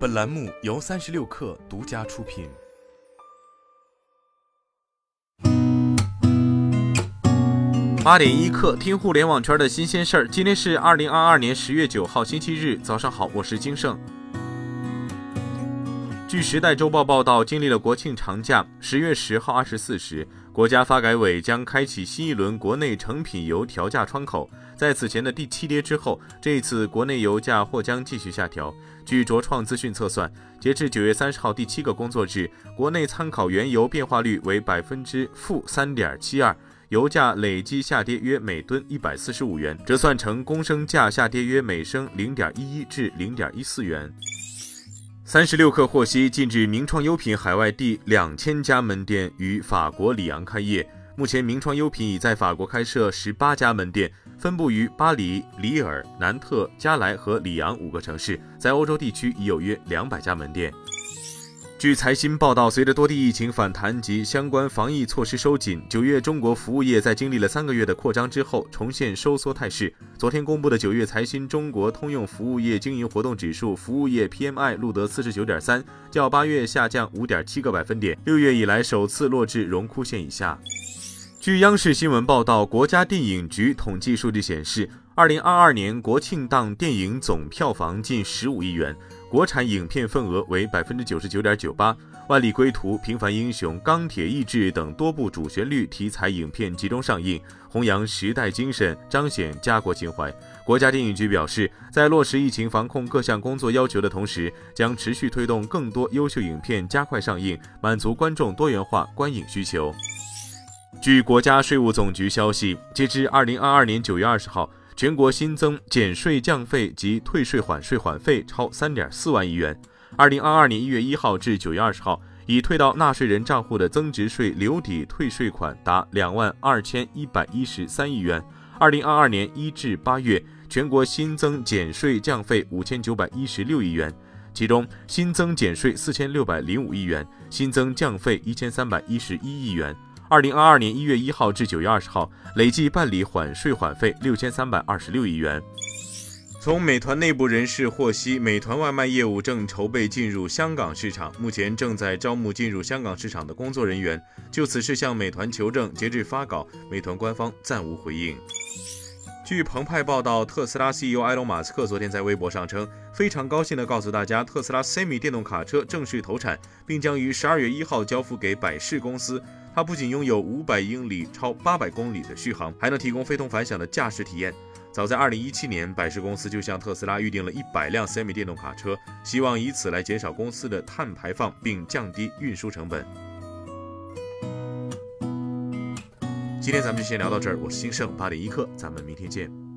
[0.00, 2.48] 本栏目由三十六氪独家出品。
[8.02, 10.26] 八点一刻，听互联网圈的新鲜事儿。
[10.26, 14.00] 今天是二零二二年十月九号，星期日，早上好，我是金盛。
[16.30, 24.48] 据《时代周报》报道，经历了国庆长假，十月十号二十四时，国家发改委将开启新一轮国内成品油调价窗口。
[24.76, 28.72] 在此前的第七跌之后，这一次国内油价或将继续下调。
[29.04, 36.56] 据卓创资讯测算，截至九月三十号第七个工作日，国内参考原油变化率为百分之负三点七二，
[36.90, 44.08] 油价累计下跌约每吨一百四十五元，折算成公升价下跌约每升零点一一至零点一四元。
[45.32, 50.84] 三十六氪获悉，近日名创优品海外第两千家门店于法国里昂开业。
[51.14, 60.74] 目前，名创优品已在法国开设十八家门店，分布于巴黎、里尔、南特、加莱和里昂五个城市，在欧洲地区已有约两百家门店。
[61.80, 69.90] 据财新报道，随着多地疫情反弹及相关防疫措施收紧，九月中国服务业在经历了三个月的扩张之后，重现收缩态势。
[70.18, 80.58] 昨天公布的九月财新中国通用服务业经营活动指数服务业 PMI 录得四十九点三，较八月下降五点七个百分点，六月以来首次落至荣枯线以下。
[81.40, 88.94] 据央视新闻报道，国家电影局统计数据显示，二零二二年国庆档电影总票房近十五亿元，
[89.30, 91.96] 国产影片份额为百分之九十九点九八。
[92.28, 100.32] 万里归途、平凡英雄、钢铁意志等多部主旋律题材影片集中上映，弘扬时代精神，彰显家国情怀。
[100.64, 109.94] 国家电影局表示，在落实疫情防控各项工作要求的同时，将持续推动更多优秀影片加快上映，满足观众多元化观影需求。
[111.00, 114.68] 据国家税务总局消息，截至二零二二年九月二十号，
[115.00, 119.74] 全国新增减税降费及退税缓税缓费超三点四万亿元。
[120.14, 128.44] 二零二二年一月一号至九月二十号，已退到纳税人账户的增值税留抵退税款达两万二千一百一十三亿元。
[128.78, 134.14] 二零二二年一至八月，全国新增减税降费五千九百一十六亿元，
[134.52, 139.96] 其中新增减税四千六百零五亿元，新增降费一千三百一十一亿元。
[140.30, 145.60] 二零二二年一月一号至九月二十号，累计办理缓税缓费六千三百二十六亿元。
[146.60, 154.22] 从美团内部人士获悉，美团外卖业务正筹备进入香港市场，目前正在招募进入香港市场的工作人员。
[154.52, 158.36] 就此事向美团求证，截至发稿，美团官方暂无回应。
[159.50, 166.56] 据澎湃报道，特斯拉 CEO 埃隆·马斯克昨天在微博上称，非常高兴地告诉大家，特斯拉 Semi 电动卡车正式投产，
[166.86, 169.42] 并将于十二月一号交付给百事公司。
[169.74, 174.54] 它不仅拥有五百英里、超八百公里的续航，还能提供非同凡响的驾驶体验。
[174.92, 183.04] 早在二零一七年，百事公司就向特斯拉预定了一百辆 Semi 电动卡车，希望以此来减少公司的碳排放，并降低运输成本。
[186.60, 189.69] 今天咱们就先聊到这儿，我是兴盛八点一刻，咱们明天见。